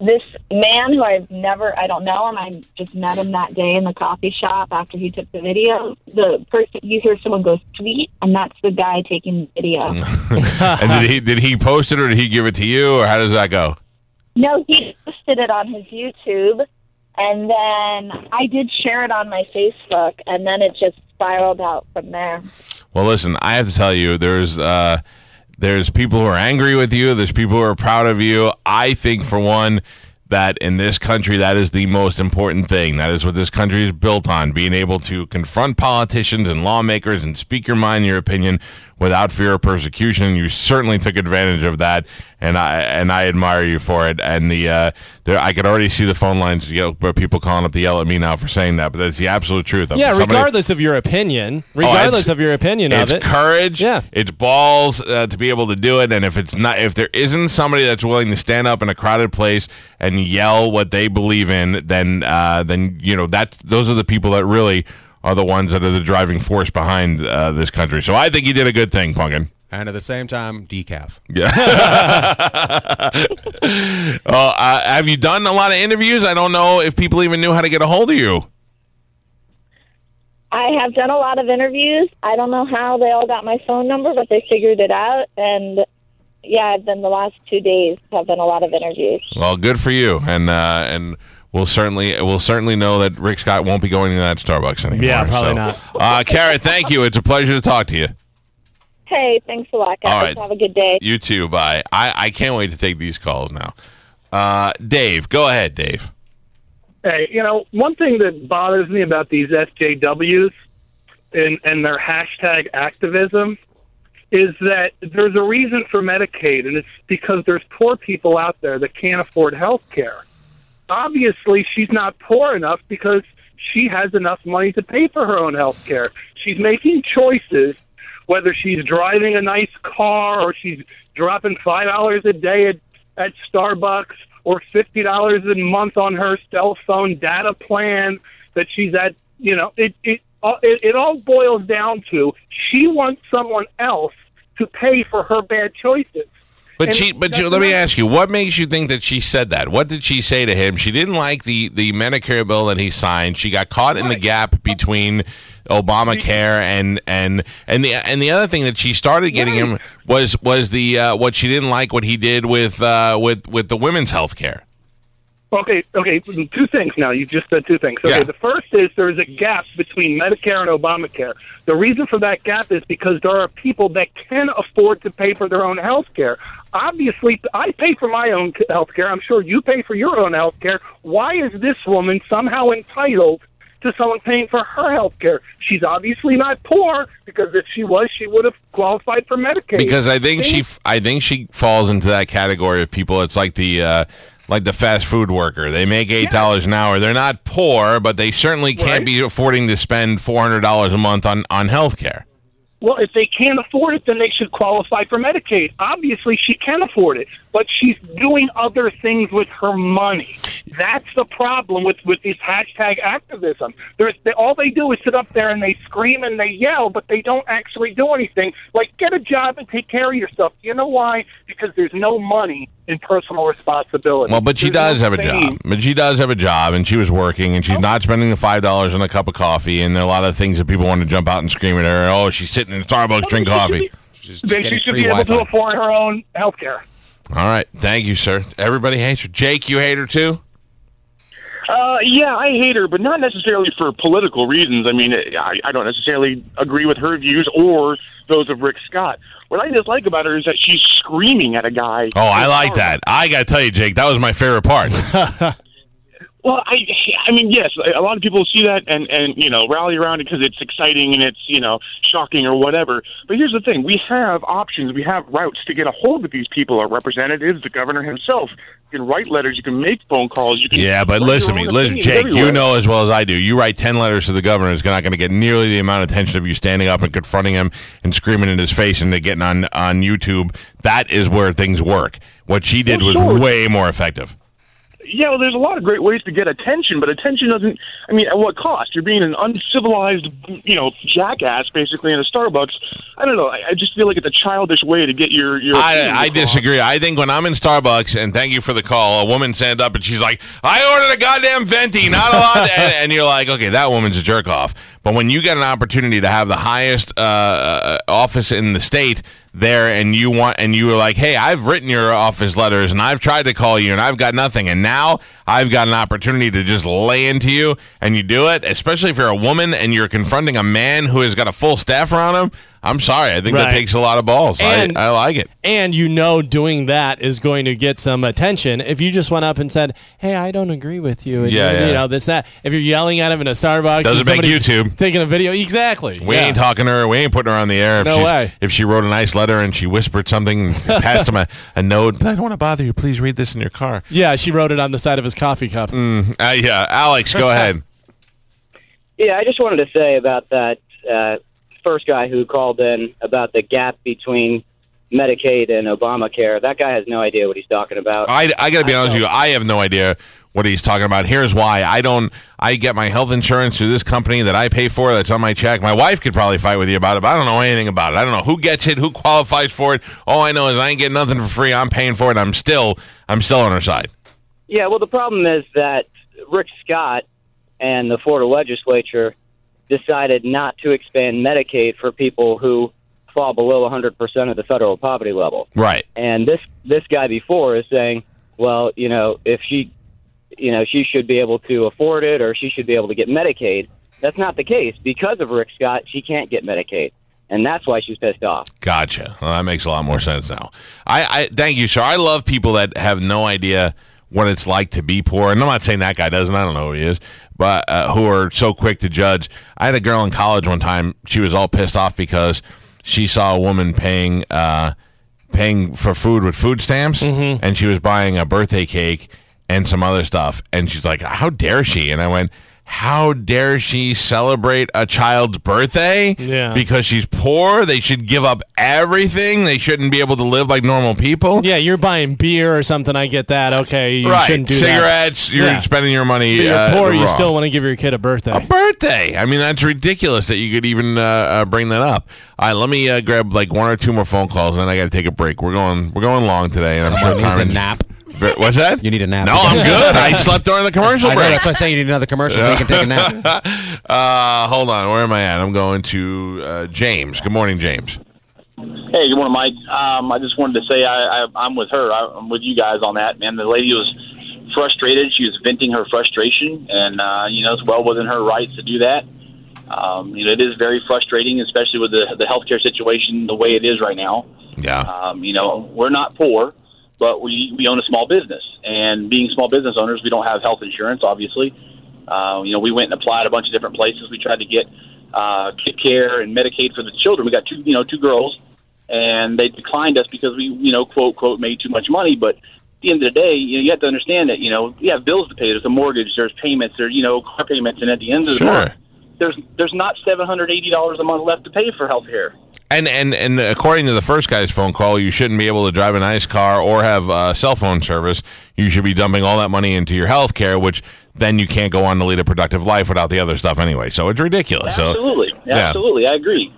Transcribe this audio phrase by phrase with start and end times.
[0.00, 2.38] This man who I've never, I don't know him.
[2.38, 5.94] I just met him that day in the coffee shop after he took the video.
[6.06, 9.82] The person you hear someone go sweet, and that's the guy taking the video.
[9.90, 13.06] and did he did he post it or did he give it to you or
[13.06, 13.76] how does that go?
[14.36, 16.64] No, he posted it on his YouTube,
[17.18, 21.86] and then I did share it on my Facebook, and then it just spiraled out
[21.92, 22.42] from there.
[22.92, 25.02] Well, listen, I have to tell you, there's uh,
[25.58, 27.14] there's people who are angry with you.
[27.14, 28.52] There's people who are proud of you.
[28.66, 29.80] I think, for one,
[30.28, 32.96] that in this country, that is the most important thing.
[32.96, 37.22] That is what this country is built on: being able to confront politicians and lawmakers
[37.22, 38.58] and speak your mind, your opinion,
[39.00, 40.36] without fear of persecution.
[40.36, 42.06] You certainly took advantage of that,
[42.40, 44.20] and I and I admire you for it.
[44.20, 44.90] And the uh,
[45.24, 48.00] there, I could already see the phone lines, you know, people calling up to yell
[48.00, 49.90] at me now for saying that, but that's the absolute truth.
[49.96, 53.22] Yeah, Somebody- regardless of your opinion, regardless it's- of your opinion of it's it.
[53.22, 53.80] courage.
[53.80, 54.02] Yeah.
[54.12, 56.12] it's balls uh, to be able to do it.
[56.12, 58.94] And if it's not, if there isn't somebody that's willing to stand up in a
[58.94, 59.66] crowded place
[59.98, 64.04] and yell what they believe in, then uh, then you know that those are the
[64.04, 64.84] people that really
[65.22, 68.02] are the ones that are the driving force behind uh, this country.
[68.02, 69.50] So I think you did a good thing, Punkin.
[69.72, 71.20] And at the same time, decaf.
[71.28, 71.52] Yeah.
[73.62, 76.24] uh, uh, have you done a lot of interviews?
[76.24, 78.48] I don't know if people even knew how to get a hold of you.
[80.52, 82.10] I have done a lot of interviews.
[82.22, 85.26] I don't know how they all got my phone number, but they figured it out.
[85.36, 85.84] And
[86.42, 89.22] yeah, I've been the last two days have been a lot of interviews.
[89.36, 91.16] Well, good for you, and uh, and
[91.52, 95.04] we'll certainly we'll certainly know that Rick Scott won't be going to that Starbucks anymore.
[95.04, 95.54] Yeah, probably so.
[95.54, 95.82] not.
[95.94, 97.02] Uh, Carrot, thank you.
[97.02, 98.08] It's a pleasure to talk to you.
[99.06, 100.12] Hey, thanks a lot, guys.
[100.12, 100.38] All right.
[100.38, 100.98] Have a good day.
[101.02, 101.48] You too.
[101.48, 101.82] Bye.
[101.90, 103.74] I, I can't wait to take these calls now.
[104.32, 106.12] Uh, Dave, go ahead, Dave.
[107.02, 110.52] Hey, you know, one thing that bothers me about these SJWs
[111.32, 113.58] and, and their hashtag activism
[114.30, 118.78] is that there's a reason for Medicaid, and it's because there's poor people out there
[118.78, 120.24] that can't afford health care.
[120.90, 123.22] Obviously, she's not poor enough because
[123.56, 126.06] she has enough money to pay for her own health care.
[126.34, 127.76] She's making choices,
[128.26, 130.82] whether she's driving a nice car or she's
[131.14, 132.76] dropping $5 a day at,
[133.16, 138.18] at Starbucks or fifty dollars a month on her cell phone data plan
[138.54, 139.14] that she's at.
[139.38, 144.14] You know, it it uh, it, it all boils down to she wants someone else
[144.58, 146.24] to pay for her bad choices.
[146.80, 149.20] But And she, but you, let me ask you, what makes you think that she
[149.20, 149.68] said that?
[149.68, 150.76] What did she say to him?
[150.76, 153.36] She didn't like the the Medicare bill that he signed.
[153.36, 155.24] She got caught in the gap between
[155.68, 160.40] Obamacare and and and the and the other thing that she started getting him was
[160.40, 163.76] was the uh, what she didn't like what he did with uh, with with the
[163.76, 164.64] women's health care.
[165.52, 167.10] Okay, okay, two things now.
[167.10, 167.98] You just said two things.
[168.04, 168.24] Okay, Yeah.
[168.24, 171.34] the first is there is a gap between Medicare and Obamacare.
[171.64, 175.34] The reason for that gap is because there are people that can afford to pay
[175.34, 176.38] for their own health care.
[176.72, 179.08] Obviously, I pay for my own health care.
[179.10, 180.80] I'm sure you pay for your own health care.
[181.02, 183.40] Why is this woman somehow entitled
[183.82, 185.40] to someone paying for her health care?
[185.58, 189.78] She's obviously not poor because if she was, she would have qualified for Medicaid.
[189.78, 193.22] because I think she I think she falls into that category of people.
[193.22, 194.04] It's like the uh,
[194.48, 195.70] like the fast food worker.
[195.70, 196.98] They make eight dollars an hour.
[196.98, 199.06] They're not poor, but they certainly can't Right.
[199.06, 202.26] be affording to spend four hundred dollars a month on on health care.
[202.80, 205.74] Well, if they can't afford it, then they should qualify for Medicaid.
[205.78, 210.38] Obviously, she can afford it, but she's doing other things with her money.
[210.78, 213.74] That's the problem with with this hashtag activism.
[213.98, 216.88] There's they, all they do is sit up there and they scream and they yell,
[216.88, 218.52] but they don't actually do anything.
[218.72, 220.54] Like get a job and take care of yourself.
[220.62, 221.26] You know why?
[221.46, 224.32] Because there's no money in personal responsibility.
[224.32, 225.58] Well, but she There's does no have a job.
[225.64, 227.80] But she does have a job, and she was working, and she's oh.
[227.80, 229.80] not spending the five dollars on a cup of coffee.
[229.82, 231.78] And there are a lot of things that people want to jump out and scream
[231.78, 232.08] at her.
[232.10, 233.90] Oh, she's sitting in Starbucks drinking coffee.
[234.12, 235.42] She's Then she should be able to Wi-Fi.
[235.48, 236.84] afford her own health care.
[237.30, 238.42] All right, thank you, sir.
[238.58, 239.28] Everybody hates her.
[239.28, 240.40] Jake, you hate her too.
[241.68, 244.88] Uh, yeah, I hate her, but not necessarily for political reasons.
[244.90, 247.96] I mean, I, I don't necessarily agree with her views or
[248.28, 249.20] those of Rick Scott.
[249.48, 252.06] What I dislike about her is that she's screaming at a guy.
[252.16, 253.00] Oh, I like that.
[253.06, 254.90] I got to tell you, Jake, that was my favorite part.
[256.42, 256.76] Well, I,
[257.26, 260.20] I mean, yes, a lot of people see that and and you know rally around
[260.20, 263.02] it because it's exciting and it's you know shocking or whatever.
[263.28, 266.30] But here's the thing: we have options, we have routes to get a hold of
[266.30, 266.80] these people.
[266.80, 268.50] Our representatives, the governor himself.
[268.90, 270.60] You can write letters, you can make phone calls.
[270.62, 272.26] You can Yeah, but listen to me, listen, Jake.
[272.26, 273.34] You know as well as I do.
[273.34, 276.02] You write ten letters to the governor, it's not going to get nearly the amount
[276.02, 277.70] of attention of you standing up and confronting him
[278.02, 280.56] and screaming in his face and getting on on YouTube.
[280.82, 282.18] That is where things work.
[282.46, 283.38] What she did was sure.
[283.38, 284.34] way more effective.
[285.12, 287.78] Yeah, well, there's a lot of great ways to get attention, but attention doesn't.
[288.08, 288.94] I mean, at what cost?
[288.94, 290.28] You're being an uncivilized,
[290.64, 292.72] you know, jackass, basically, in a Starbucks.
[293.18, 293.46] I don't know.
[293.46, 295.76] I, I just feel like it's a childish way to get your your.
[295.76, 296.80] I, I disagree.
[296.80, 299.80] I think when I'm in Starbucks, and thank you for the call, a woman stand
[299.80, 302.56] up and she's like, I ordered a goddamn venti, not a lot.
[302.78, 304.74] and, and you're like, okay, that woman's a jerk off.
[305.02, 308.80] But when you get an opportunity to have the highest uh, uh, office in the
[308.80, 309.22] state
[309.52, 313.02] there, and you want, and you were like, hey, I've written your office letters, and
[313.02, 316.50] I've tried to call you, and I've got nothing, and now I've got an opportunity
[316.50, 319.92] to just lay into you, and you do it, especially if you're a woman and
[319.92, 322.52] you're confronting a man who has got a full staff around him.
[322.82, 324.58] I'm sorry, I think that takes a lot of balls.
[324.60, 325.50] And- I, I like it.
[325.62, 328.80] and you know doing that is going to get some attention.
[328.80, 331.70] If you just went up and said, "Hey, I don't agree with you," and Yeah,
[331.72, 331.86] you, yeah.
[331.88, 332.46] you know this that.
[332.64, 334.96] If you're yelling at him in a Starbucks, Doesn't make YouTube.
[334.96, 336.20] taking a video, exactly.
[336.20, 336.46] We Yeah.
[336.46, 337.06] ain't talking to her.
[337.06, 338.00] We ain't putting her on the air.
[338.00, 338.54] If No way.
[338.62, 341.46] If she wrote a nice letter and she whispered something, passed him a,
[341.76, 342.16] a note.
[342.24, 342.94] I don't want to bother you.
[342.94, 344.02] Please read this in your car.
[344.08, 345.90] Yeah, she wrote it on the side of his coffee cup.
[345.92, 346.22] Uh,
[346.56, 347.82] yeah, Alex, go ahead.
[349.18, 350.78] Yeah, I just wanted to say about that
[351.10, 351.36] uh,
[351.84, 354.64] first guy who called in about the gap between
[355.12, 356.60] Medicaid and Obamacare.
[356.60, 358.28] That guy has no idea what he's talking about.
[358.28, 359.28] I, I got to be honest with you.
[359.28, 360.16] I have no idea
[360.52, 361.26] what he's talking about.
[361.26, 361.82] Here's why.
[361.82, 362.32] I don't.
[362.58, 365.14] I get my health insurance through this company that I pay for.
[365.14, 365.80] That's on my check.
[365.80, 368.14] My wife could probably fight with you about it, but I don't know anything about
[368.14, 368.18] it.
[368.18, 370.02] I don't know who gets it, who qualifies for it.
[370.26, 371.72] All I know is I ain't getting nothing for free.
[371.72, 372.36] I'm paying for it.
[372.36, 372.98] I'm still.
[373.28, 374.10] I'm still on her side.
[374.66, 376.06] Yeah, well, the problem is that
[376.48, 377.24] Rick Scott
[377.80, 379.34] and the Florida legislature
[379.90, 382.92] decided not to expand Medicaid for people who
[383.34, 385.68] fall below 100% of the federal poverty level.
[385.74, 386.04] Right.
[386.16, 388.22] And this this guy before is saying,
[388.56, 389.92] well, you know, if she,
[390.56, 393.14] you know, she should be able to afford it or she should be able to
[393.14, 393.88] get Medicaid.
[394.20, 396.02] That's not the case because of Rick Scott.
[396.06, 397.12] She can't get Medicaid,
[397.48, 398.68] and that's why she's pissed off.
[398.80, 399.36] Gotcha.
[399.40, 400.72] Well, that makes a lot more sense now.
[401.06, 402.02] I, I thank you, sir.
[402.02, 403.94] I love people that have no idea
[404.28, 406.54] what it's like to be poor, and I'm not saying that guy doesn't.
[406.54, 407.18] I don't know who he is,
[407.60, 409.50] but uh, who are so quick to judge.
[409.76, 411.14] I had a girl in college one time.
[411.26, 412.62] She was all pissed off because
[413.04, 414.94] she saw a woman paying uh,
[415.52, 417.62] paying for food with food stamps, Mm-hmm.
[417.62, 419.28] and she was buying a birthday cake
[419.68, 422.50] and some other stuff, and she's like, "How dare she?" And I went.
[422.90, 426.34] How dare she celebrate a child's birthday?
[426.40, 426.74] Yeah.
[426.74, 427.86] Because she's poor.
[427.86, 429.64] They should give up everything.
[429.64, 431.64] They shouldn't be able to live like normal people.
[431.64, 433.14] Yeah, you're buying beer or something.
[433.14, 433.72] I get that.
[433.72, 434.44] Okay, you right.
[434.44, 434.80] shouldn't do that.
[434.80, 435.52] Cigarettes.
[435.52, 435.80] You're Yeah.
[435.82, 436.58] spending your money.
[436.58, 437.12] But you're uh, poor.
[437.12, 437.34] You wrong.
[437.34, 438.56] still want to give your kid a birthday.
[438.56, 439.36] a birthday.
[439.36, 442.28] I mean, that's ridiculous that you could even uh, uh, bring that up.
[442.58, 444.96] All right, let me uh, grab like one or two more phone calls, and I
[444.96, 445.62] got to take a break.
[445.62, 446.12] We're going.
[446.12, 448.02] We're going long today, and I'm sure needs a nap.
[448.40, 449.04] Ver- What's that?
[449.04, 449.46] You need a nap.
[449.46, 450.16] No, I'm good.
[450.16, 451.50] I slept during the commercial I know, break.
[451.50, 453.66] that's why I say you need another commercial so you can take a nap.
[454.10, 455.08] Uh, hold on.
[455.12, 455.60] Where am I at?
[455.60, 457.40] I'm going to uh, James.
[457.40, 458.18] Good morning, James.
[458.76, 459.74] Hey, good morning, Mike.
[459.88, 462.10] Um, I just wanted to say I, I, I'm with her.
[462.10, 463.54] I, I'm with you guys on that, man.
[463.56, 464.08] The lady was
[464.74, 465.32] frustrated.
[465.34, 468.82] She was venting her frustration, and uh, you know it's well within her rights to
[468.82, 469.24] do that.
[469.88, 473.74] Um, you know, it is very frustrating, especially with the the healthcare situation the way
[473.74, 474.46] it is right now.
[474.76, 475.00] Yeah.
[475.02, 476.74] Um, you know, we're not poor,
[477.20, 480.62] but we we own a small business, and being small business owners, we don't have
[480.62, 481.20] health insurance.
[481.22, 481.72] Obviously,
[482.26, 484.30] uh, you know, we went and applied a bunch of different places.
[484.30, 484.86] We tried to get
[485.32, 487.44] uh, kid care and Medicaid for the children.
[487.44, 488.58] We got two, you know, two girls,
[489.08, 492.34] and they declined us because we, you know, quote quote, made too much money.
[492.34, 494.72] But at the end of the day, you, know, you have to understand that you
[494.72, 495.66] know you have bills to pay.
[495.66, 498.54] There's a mortgage, there's payments, there's you know car payments, and at the end of
[498.54, 498.66] the Sure.
[498.72, 498.92] month,
[499.40, 502.54] there's there's not seven hundred eighty dollars a month left to pay for health care.
[502.92, 505.92] And and and according to the first guy's phone call, you shouldn't be able to
[505.92, 508.42] drive a nice car or have uh, cell phone service.
[508.76, 511.02] You should be dumping all that money into your health care, which
[511.34, 514.10] then you can't go on to lead a productive life without the other stuff anyway.
[514.10, 514.96] So it's ridiculous.
[514.96, 515.76] So Absolutely, yeah.
[515.76, 516.72] absolutely, I agree.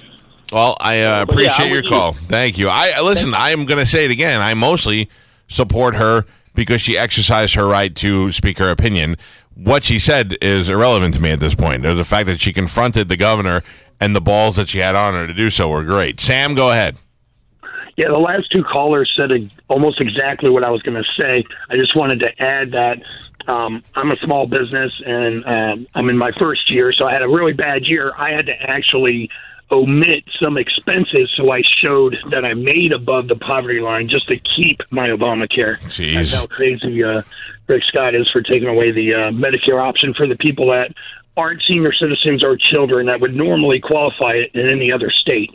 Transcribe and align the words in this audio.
Well, 0.52 0.76
I 0.80 1.00
uh, 1.00 1.24
But 1.24 1.38
yeah, 1.38 1.44
appreciate 1.44 1.68
your 1.68 1.76
with 1.76 1.84
you. 1.86 1.90
call. 1.90 2.12
Thank 2.12 2.58
you. 2.58 2.68
I 2.68 2.92
I- 2.96 3.00
listen. 3.00 3.32
I 3.34 3.50
am 3.50 3.64
going 3.64 3.80
to 3.80 3.86
say 3.86 4.04
it 4.04 4.10
again. 4.10 4.42
I 4.42 4.52
mostly 4.52 5.08
support 5.48 5.94
her 5.94 6.26
because 6.54 6.82
she 6.82 6.98
exercised 6.98 7.54
her 7.54 7.66
right 7.66 7.94
to 7.96 8.30
speak 8.32 8.58
her 8.58 8.70
opinion. 8.70 9.16
What 9.54 9.84
she 9.84 9.98
said 9.98 10.36
is 10.40 10.68
irrelevant 10.68 11.14
to 11.14 11.20
me 11.20 11.30
at 11.30 11.40
this 11.40 11.54
point. 11.54 11.82
The 11.82 12.04
fact 12.04 12.26
that 12.26 12.40
she 12.40 12.52
confronted 12.52 13.08
the 13.08 13.16
governor 13.16 13.62
and 14.00 14.16
the 14.16 14.20
balls 14.20 14.56
that 14.56 14.68
she 14.68 14.78
had 14.78 14.94
on 14.94 15.14
her 15.14 15.26
to 15.26 15.34
do 15.34 15.50
so 15.50 15.68
were 15.68 15.84
great. 15.84 16.20
Sam, 16.20 16.54
go 16.54 16.70
ahead. 16.70 16.96
Yeah, 17.96 18.08
the 18.08 18.18
last 18.18 18.50
two 18.50 18.64
callers 18.64 19.12
said 19.18 19.50
almost 19.68 20.00
exactly 20.00 20.50
what 20.50 20.64
I 20.64 20.70
was 20.70 20.82
going 20.82 21.00
to 21.00 21.22
say. 21.22 21.44
I 21.68 21.76
just 21.76 21.94
wanted 21.94 22.20
to 22.20 22.42
add 22.42 22.72
that 22.72 23.02
um, 23.46 23.82
I'm 23.94 24.10
a 24.10 24.16
small 24.24 24.46
business 24.46 24.92
and 25.04 25.44
um, 25.44 25.86
I'm 25.94 26.08
in 26.08 26.16
my 26.16 26.30
first 26.40 26.70
year, 26.70 26.92
so 26.92 27.06
I 27.06 27.12
had 27.12 27.22
a 27.22 27.28
really 27.28 27.52
bad 27.52 27.84
year. 27.84 28.12
I 28.16 28.30
had 28.30 28.46
to 28.46 28.54
actually 28.62 29.30
omit 29.70 30.24
some 30.42 30.58
expenses 30.58 31.32
so 31.36 31.50
I 31.50 31.60
showed 31.62 32.16
that 32.30 32.44
I 32.44 32.54
made 32.54 32.94
above 32.94 33.28
the 33.28 33.36
poverty 33.36 33.80
line 33.80 34.08
just 34.08 34.28
to 34.28 34.38
keep 34.38 34.80
my 34.90 35.08
Obamacare. 35.08 35.78
Jeez. 35.82 36.14
That's 36.14 36.34
how 36.34 36.46
crazy 36.46 37.02
uh, 37.02 37.22
Rick 37.72 37.84
Scott 37.84 38.14
is 38.14 38.28
for 38.30 38.42
taking 38.42 38.68
away 38.68 38.90
the 38.90 39.14
uh, 39.14 39.30
Medicare 39.30 39.80
option 39.80 40.12
for 40.12 40.26
the 40.26 40.36
people 40.36 40.66
that 40.68 40.92
aren't 41.36 41.62
senior 41.70 41.92
citizens 41.94 42.44
or 42.44 42.56
children 42.56 43.06
that 43.06 43.20
would 43.20 43.34
normally 43.34 43.80
qualify 43.80 44.32
it 44.32 44.50
in 44.54 44.70
any 44.70 44.92
other 44.92 45.10
state. 45.10 45.50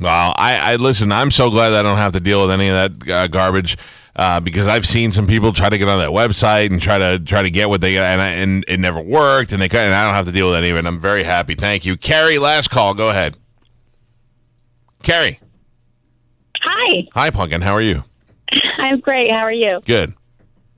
Well, 0.00 0.34
I, 0.36 0.72
I 0.72 0.76
listen. 0.76 1.12
I'm 1.12 1.30
so 1.30 1.50
glad 1.50 1.72
I 1.74 1.82
don't 1.82 1.98
have 1.98 2.12
to 2.14 2.20
deal 2.20 2.42
with 2.42 2.50
any 2.50 2.70
of 2.70 2.74
that 2.74 3.10
uh, 3.10 3.26
garbage 3.28 3.76
uh, 4.16 4.40
because 4.40 4.66
I've 4.66 4.86
seen 4.86 5.12
some 5.12 5.26
people 5.26 5.52
try 5.52 5.68
to 5.68 5.78
get 5.78 5.88
on 5.88 6.00
that 6.00 6.10
website 6.10 6.70
and 6.72 6.82
try 6.82 6.98
to 6.98 7.20
try 7.20 7.42
to 7.42 7.50
get 7.50 7.68
what 7.68 7.80
they 7.80 7.94
got, 7.94 8.06
and, 8.06 8.20
I, 8.20 8.28
and 8.30 8.64
it 8.66 8.80
never 8.80 9.00
worked. 9.00 9.52
And 9.52 9.62
they 9.62 9.68
and 9.68 9.94
I 9.94 10.06
don't 10.06 10.14
have 10.14 10.24
to 10.24 10.32
deal 10.32 10.48
with 10.48 10.56
any 10.56 10.70
of 10.70 10.76
it. 10.76 10.86
I'm 10.86 11.00
very 11.00 11.22
happy. 11.22 11.54
Thank 11.54 11.84
you, 11.84 11.96
Carrie. 11.96 12.38
Last 12.38 12.70
call. 12.70 12.94
Go 12.94 13.10
ahead, 13.10 13.36
Carrie. 15.02 15.38
Hi, 16.62 17.08
Hi, 17.14 17.30
Pumpkin. 17.30 17.60
How 17.60 17.74
are 17.74 17.82
you? 17.82 18.02
I'm 18.78 19.00
great. 19.00 19.30
How 19.30 19.42
are 19.42 19.52
you? 19.52 19.80
Good. 19.84 20.14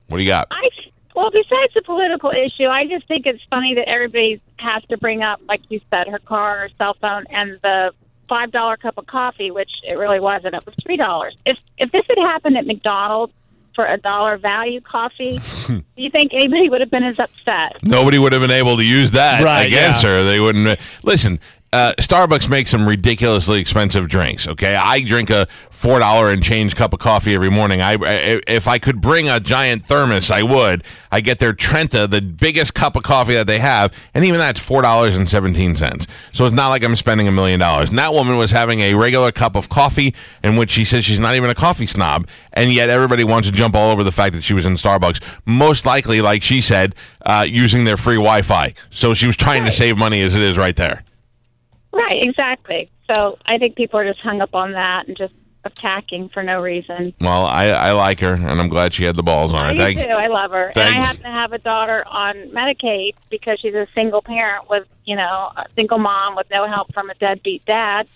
What 0.07 0.17
do 0.17 0.23
you 0.23 0.29
got? 0.29 0.47
I 0.51 0.67
well, 1.15 1.31
besides 1.31 1.73
the 1.75 1.81
political 1.83 2.31
issue, 2.31 2.67
I 2.69 2.85
just 2.87 3.07
think 3.07 3.25
it's 3.25 3.43
funny 3.49 3.75
that 3.75 3.87
everybody 3.87 4.41
has 4.57 4.83
to 4.89 4.97
bring 4.97 5.21
up, 5.21 5.39
like 5.47 5.61
you 5.69 5.79
said, 5.93 6.07
her 6.07 6.19
car, 6.19 6.59
her 6.59 6.69
cell 6.81 6.95
phone, 7.01 7.25
and 7.29 7.59
the 7.63 7.91
five 8.29 8.51
dollar 8.51 8.77
cup 8.77 8.97
of 8.97 9.05
coffee, 9.05 9.51
which 9.51 9.69
it 9.87 9.93
really 9.93 10.19
wasn't. 10.19 10.55
It 10.55 10.65
was 10.65 10.75
three 10.83 10.97
dollars. 10.97 11.35
If 11.45 11.57
if 11.77 11.91
this 11.91 12.03
had 12.09 12.17
happened 12.19 12.57
at 12.57 12.65
McDonald's 12.65 13.33
for 13.75 13.85
a 13.85 13.97
dollar 13.97 14.37
value 14.37 14.81
coffee, 14.81 15.39
do 15.67 15.83
you 15.95 16.09
think 16.11 16.31
anybody 16.33 16.69
would 16.69 16.79
have 16.81 16.91
been 16.91 17.03
as 17.03 17.17
upset? 17.19 17.77
Nobody 17.83 18.19
would 18.19 18.31
have 18.33 18.41
been 18.41 18.51
able 18.51 18.77
to 18.77 18.83
use 18.83 19.11
that 19.11 19.43
Right, 19.43 19.67
against 19.67 20.03
yeah. 20.03 20.09
her. 20.09 20.23
They 20.23 20.39
wouldn't. 20.39 20.67
Uh, 20.67 20.75
listen, 21.03 21.39
uh, 21.73 21.93
Starbucks 21.95 22.49
makes 22.49 22.69
some 22.69 22.87
ridiculously 22.87 23.59
expensive 23.59 24.07
drinks. 24.07 24.47
Okay, 24.47 24.75
I 24.75 25.03
drink 25.03 25.29
a 25.31 25.47
four 25.71 25.99
dollar 25.99 26.29
and 26.29 26.43
change 26.43 26.75
cup 26.75 26.93
of 26.93 26.99
coffee 26.99 27.33
every 27.33 27.49
morning. 27.49 27.81
I, 27.81 27.93
I 27.93 28.41
if 28.47 28.67
I 28.67 28.77
could 28.77 29.01
bring 29.01 29.27
a 29.27 29.39
giant 29.39 29.87
thermos, 29.87 30.29
I 30.29 30.43
would. 30.43 30.83
I 31.11 31.19
get 31.19 31.39
their 31.39 31.51
Trenta, 31.51 32.07
the 32.07 32.21
biggest 32.21 32.75
cup 32.75 32.95
of 32.95 33.03
coffee 33.03 33.33
that 33.33 33.47
they 33.47 33.59
have, 33.59 33.91
and 34.13 34.23
even 34.23 34.39
that's 34.39 34.59
four 34.59 34.83
dollars 34.83 35.17
and 35.17 35.27
seventeen 35.27 35.75
cents. 35.75 36.05
So 36.31 36.45
it's 36.45 36.55
not 36.55 36.69
like 36.69 36.83
I'm 36.83 36.95
spending 36.95 37.27
a 37.27 37.31
million 37.31 37.59
dollars. 37.59 37.89
And 37.89 37.97
that 37.97 38.13
woman 38.13 38.37
was 38.37 38.51
having 38.51 38.79
a 38.81 38.93
regular 38.93 39.31
cup 39.31 39.55
of 39.55 39.67
coffee, 39.67 40.13
in 40.43 40.55
which 40.55 40.69
she 40.69 40.85
says 40.85 41.03
she's 41.03 41.19
not 41.19 41.35
even 41.35 41.49
a 41.49 41.55
coffee 41.55 41.87
snob, 41.87 42.27
and 42.53 42.71
yet 42.71 42.89
everybody 42.89 43.23
wants 43.23 43.47
to 43.47 43.51
jump 43.51 43.73
all 43.73 43.91
over 43.91 44.03
the 44.03 44.11
fact 44.11 44.35
that 44.35 44.43
she 44.43 44.53
was 44.53 44.67
in 44.67 44.75
Starbucks. 44.75 45.21
Most 45.45 45.87
likely, 45.87 46.21
like 46.21 46.43
she 46.43 46.61
said, 46.61 46.93
uh, 47.25 47.45
using 47.47 47.83
their 47.83 47.97
free 47.97 48.15
Wi-Fi. 48.15 48.75
So 48.91 49.15
she 49.15 49.25
was 49.25 49.35
trying 49.35 49.65
to 49.65 49.71
save 49.71 49.97
money 49.97 50.21
as 50.21 50.35
it 50.35 50.41
is 50.41 50.55
right 50.55 50.75
there. 50.75 51.03
Right, 51.93 52.23
exactly. 52.23 52.89
So 53.09 53.37
I 53.45 53.57
think 53.57 53.75
people 53.75 53.99
are 53.99 54.05
just 54.05 54.19
hung 54.19 54.41
up 54.41 54.55
on 54.55 54.71
that 54.71 55.07
and 55.07 55.15
just 55.15 55.33
attacking 55.65 56.29
for 56.29 56.43
no 56.43 56.61
reason. 56.61 57.13
Well, 57.21 57.45
I, 57.45 57.67
I 57.67 57.91
like 57.93 58.19
her, 58.19 58.33
and 58.33 58.59
I'm 58.59 58.67
glad 58.67 58.93
she 58.93 59.03
had 59.03 59.15
the 59.15 59.23
balls 59.23 59.53
on 59.53 59.59
her. 59.59 59.65
I 59.67 59.73
do 59.73 59.79
Thank 59.79 59.99
too. 59.99 60.13
I 60.13 60.27
love 60.27 60.51
her, 60.51 60.65
and 60.67 60.73
thank- 60.75 60.97
I 60.97 60.99
happen 60.99 61.23
to 61.23 61.29
have 61.29 61.53
a 61.53 61.57
daughter 61.59 62.03
on 62.07 62.35
Medicaid 62.49 63.13
because 63.29 63.59
she's 63.59 63.73
a 63.75 63.87
single 63.95 64.21
parent 64.21 64.69
with, 64.69 64.87
you 65.05 65.15
know, 65.15 65.51
a 65.55 65.65
single 65.77 65.99
mom 65.99 66.35
with 66.35 66.47
no 66.51 66.67
help 66.67 66.93
from 66.93 67.09
a 67.09 67.13
deadbeat 67.15 67.65
dad, 67.65 68.07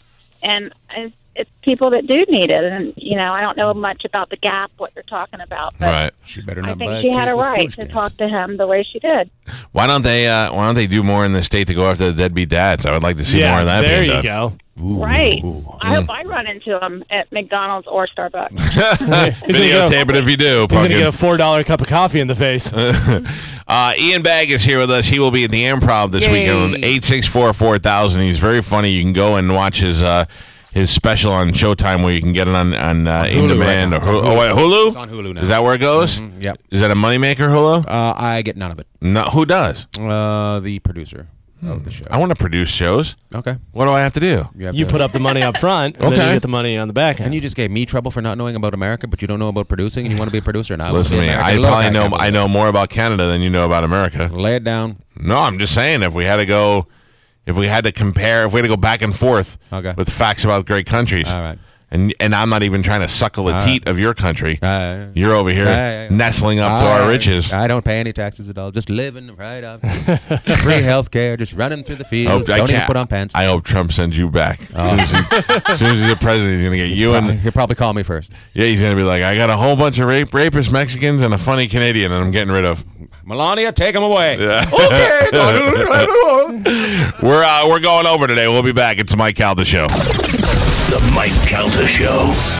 and 0.43 0.73
it's, 0.91 1.15
it's 1.37 1.49
people 1.61 1.89
that 1.91 2.07
do 2.07 2.25
need 2.29 2.49
it. 2.49 2.63
And 2.63 2.93
you 2.97 3.15
know, 3.17 3.31
I 3.31 3.41
don't 3.41 3.57
know 3.57 3.73
much 3.73 4.03
about 4.05 4.29
the 4.29 4.37
gap 4.37 4.71
what 4.77 4.91
you're 4.95 5.03
talking 5.03 5.39
about, 5.39 5.73
but 5.79 5.85
Right. 5.87 6.11
She 6.25 6.41
better 6.41 6.61
not. 6.61 6.69
I 6.81 6.85
not 6.85 7.01
think 7.01 7.07
she 7.07 7.13
had 7.17 7.27
a 7.29 7.35
right 7.35 7.71
to 7.73 7.87
talk 7.87 8.17
to 8.17 8.27
him 8.27 8.57
the 8.57 8.67
way 8.67 8.83
she 8.83 8.99
did. 8.99 9.29
Why 9.71 9.87
don't 9.87 10.01
they? 10.03 10.27
Uh, 10.27 10.53
why 10.53 10.65
don't 10.65 10.75
they 10.75 10.87
do 10.87 11.03
more 11.03 11.25
in 11.25 11.31
the 11.33 11.43
state 11.43 11.67
to 11.67 11.73
go 11.73 11.89
after 11.89 12.11
the 12.11 12.13
deadbeat 12.13 12.49
dads? 12.49 12.85
I 12.85 12.91
would 12.91 13.03
like 13.03 13.17
to 13.17 13.25
see 13.25 13.39
yeah, 13.39 13.51
more 13.51 13.59
of 13.61 13.65
that. 13.67 13.81
there 13.81 13.99
being 14.01 14.17
you 14.17 14.21
done. 14.23 14.57
go. 14.79 14.97
right. 14.99 15.41
Mm. 15.41 15.77
I 15.81 15.95
hope 15.95 16.09
I 16.09 16.23
run 16.23 16.47
into 16.47 16.77
him 16.83 17.03
at 17.09 17.31
McDonald's 17.31 17.87
or 17.87 18.07
Starbucks. 18.07 18.49
He's 18.51 18.97
gonna 18.99 19.31
Videotape 19.47 19.89
get 20.07 20.09
it 20.09 20.23
if 20.23 20.29
you 20.29 20.37
do. 20.37 20.57
a- 20.57 20.61
He's 20.61 20.67
gonna 20.81 20.89
get 20.89 21.07
a 21.07 21.11
four 21.11 21.37
dollar 21.37 21.63
cup 21.63 21.81
of 21.81 21.87
coffee 21.87 22.19
in 22.19 22.27
the 22.27 22.35
face. 22.35 22.71
Uh, 23.69 23.93
Ian 23.99 24.21
Bagg 24.21 24.49
is 24.49 24.63
here 24.63 24.79
with 24.79 24.89
us. 24.89 25.05
He 25.05 25.19
will 25.19 25.29
be 25.29 25.43
at 25.43 25.51
the 25.51 25.63
Improv 25.63 26.11
this 26.11 26.25
weekend. 26.25 26.85
Eight 26.85 27.03
six 27.03 27.27
four 27.27 27.51
four 27.51 27.77
thousand. 27.77 28.21
He's 28.21 28.39
very 28.39 28.61
funny. 28.61 28.91
You 28.91 29.03
can 29.03 29.11
go 29.11 29.35
and 29.35 29.53
watch 29.53 29.79
his 29.81 30.01
uh, 30.01 30.23
his 30.77 30.89
special 30.89 31.31
on 31.33 31.49
Showtime, 31.49 32.03
where 32.03 32.13
you 32.13 32.21
can 32.21 32.33
get 32.33 32.47
it 32.47 32.55
on 32.55 32.73
on, 32.73 33.07
uh, 33.07 33.23
in 33.29 33.47
demand 33.47 33.59
right 33.59 33.83
or 33.83 33.89
now. 33.89 33.97
It's 33.97 34.07
Hulu. 34.07 34.23
Oh, 34.27 34.39
wait, 34.39 34.51
Hulu. 34.51 34.57
Hulu. 34.83 34.87
It's 34.87 34.95
on 34.95 35.09
Hulu 35.09 35.33
now. 35.35 35.41
Is 35.41 35.49
that 35.49 35.63
where 35.63 35.75
it 35.75 35.79
goes? 35.79 36.19
Mhm, 36.19 36.43
Yep. 36.45 36.57
Is 36.71 36.81
that 36.81 36.91
a 36.91 36.95
moneymaker, 36.95 37.49
Hulu? 37.49 37.85
Uh, 37.87 38.13
I 38.15 38.41
get 38.43 38.55
none 38.57 38.71
of 38.71 38.79
it. 38.79 38.87
No. 39.01 39.23
Who 39.23 39.45
does? 39.45 39.87
Uh, 39.99 40.59
the 40.61 40.79
producer 40.79 41.27
of 41.67 41.83
the 41.83 41.89
show. 41.91 42.03
I 42.11 42.17
want 42.19 42.29
to 42.29 42.35
produce 42.35 42.69
shows. 42.69 43.15
Okay. 43.33 43.55
What 43.71 43.85
do 43.85 43.91
I 43.91 44.01
have 44.01 44.13
to 44.13 44.19
do? 44.19 44.47
have 44.61 44.75
You 44.75 44.85
to- 44.85 44.91
put 44.91 45.01
up 45.01 45.11
the 45.11 45.19
money 45.19 45.41
up 45.41 45.57
front, 45.57 45.95
and 45.95 46.05
then 46.05 46.13
Okay. 46.13 46.27
you 46.27 46.33
get 46.33 46.41
the 46.43 46.47
money 46.47 46.77
on 46.77 46.87
the 46.87 46.93
back 46.93 47.19
end. 47.19 47.25
And 47.25 47.33
you 47.35 47.41
just 47.41 47.55
gave 47.55 47.71
me 47.71 47.83
trouble 47.85 48.11
for 48.11 48.21
not 48.21 48.37
knowing 48.37 48.55
about 48.55 48.75
America, 48.75 49.07
but 49.07 49.21
you 49.23 49.27
don't 49.27 49.39
know 49.39 49.47
about 49.49 49.67
producing, 49.67 50.05
and 50.05 50.13
you 50.13 50.19
want 50.19 50.27
to 50.29 50.31
be 50.31 50.37
a 50.37 50.41
producer 50.43 50.77
now. 50.77 50.91
Listen 50.91 51.17
to 51.19 51.25
me. 51.25 51.33
I 51.33 51.57
probably 51.57 51.89
know 51.89 52.15
I 52.19 52.29
know 52.29 52.47
more 52.47 52.67
about 52.67 52.89
Canada 52.89 53.25
than 53.27 53.41
you 53.41 53.49
know 53.49 53.65
about 53.65 53.83
America. 53.83 54.29
Lay 54.31 54.55
it 54.57 54.63
down. 54.63 54.97
No, 55.19 55.39
I'm 55.39 55.57
just 55.57 55.73
saying 55.73 56.03
if 56.03 56.13
we 56.13 56.25
had 56.25 56.35
to 56.35 56.45
go, 56.45 56.85
if 57.47 57.55
we 57.55 57.65
had 57.67 57.83
to 57.85 57.91
compare, 57.91 58.45
if 58.45 58.53
we 58.53 58.57
had 58.59 58.63
to 58.63 58.67
go 58.69 58.77
back 58.77 59.01
and 59.01 59.15
forth 59.17 59.57
Okay. 59.73 59.93
with 59.97 60.09
facts 60.09 60.43
about 60.43 60.65
great 60.67 60.85
countries, 60.85 61.27
All 61.27 61.41
right. 61.41 61.57
and 61.89 62.13
and 62.19 62.35
I'm 62.35 62.49
not 62.49 62.61
even 62.63 62.83
trying 62.83 62.99
to 63.01 63.07
suckle 63.07 63.47
a 63.49 63.63
teat 63.65 63.87
of 63.87 63.97
your 63.97 64.13
country. 64.13 64.59
Uh, 64.61 65.07
You're 65.15 65.33
over 65.33 65.49
here 65.49 65.65
Uh, 65.67 66.13
nestling 66.13 66.59
up 66.59 66.81
to 66.81 66.85
our 66.85 67.07
riches. 67.07 67.53
I 67.53 67.67
don't 67.67 67.85
pay 67.85 67.99
any 67.99 68.11
taxes 68.13 68.49
at 68.49 68.57
all. 68.57 68.71
Just 68.71 68.89
living 68.89 69.33
right 69.37 69.63
off. 69.63 69.79
Free 70.63 70.81
health 70.81 71.09
care. 71.11 71.37
Just 71.37 71.53
running 71.53 71.83
through 71.85 71.95
the 71.95 72.03
fields. 72.05 72.49
Oh, 72.49 72.53
I 72.53 72.57
don't 72.57 72.69
even 72.69 72.81
put 72.81 72.97
on 72.97 73.07
pants. 73.07 73.33
I 73.33 73.45
hope 73.45 73.63
Trump 73.63 73.91
sends 73.93 74.17
you 74.17 74.29
back. 74.29 74.59
As, 74.75 74.89
soon 74.89 74.99
as, 74.99 75.11
he, 75.11 75.53
as 75.71 75.79
soon 75.79 75.87
as 75.87 75.99
he's 76.01 76.09
the 76.09 76.17
president, 76.19 76.51
he's 76.55 76.61
going 76.67 76.71
to 76.77 76.87
get 76.87 76.97
you 76.97 77.11
Probably- 77.11 77.29
and 77.31 77.39
he'll 77.39 77.51
probably 77.53 77.75
call 77.77 77.93
me 77.93 78.03
first. 78.03 78.31
yeah, 78.53 78.65
he's 78.65 78.81
going 78.81 78.91
to 78.91 78.97
be 78.97 79.03
like, 79.07 79.23
I 79.23 79.37
got 79.37 79.49
a 79.49 79.55
whole 79.57 79.77
bunch 79.77 79.97
of 79.99 80.07
rape, 80.09 80.33
rapist 80.33 80.69
Mexicans 80.71 81.21
and 81.21 81.33
a 81.33 81.37
funny 81.37 81.67
Canadian, 81.69 82.11
and 82.11 82.21
I'm 82.25 82.31
getting 82.31 82.53
rid 82.53 82.65
of. 82.65 82.83
Melania, 83.27 83.73
take 83.73 83.93
him 83.93 84.03
away. 84.03 84.37
Yeah. 84.39 84.65
Okay. 84.87 85.27
We're 87.21 87.43
uh, 87.43 87.67
we're 87.67 87.79
going 87.79 88.07
over 88.07 88.25
today. 88.25 88.47
We'll 88.47 88.63
be 88.63 88.71
back. 88.71 88.99
It's 88.99 89.15
Mike 89.15 89.35
Calta 89.35 89.65
show. 89.65 89.87
The 89.87 91.11
Mike 91.13 91.33
Calta 91.47 91.85
Show. 91.85 92.33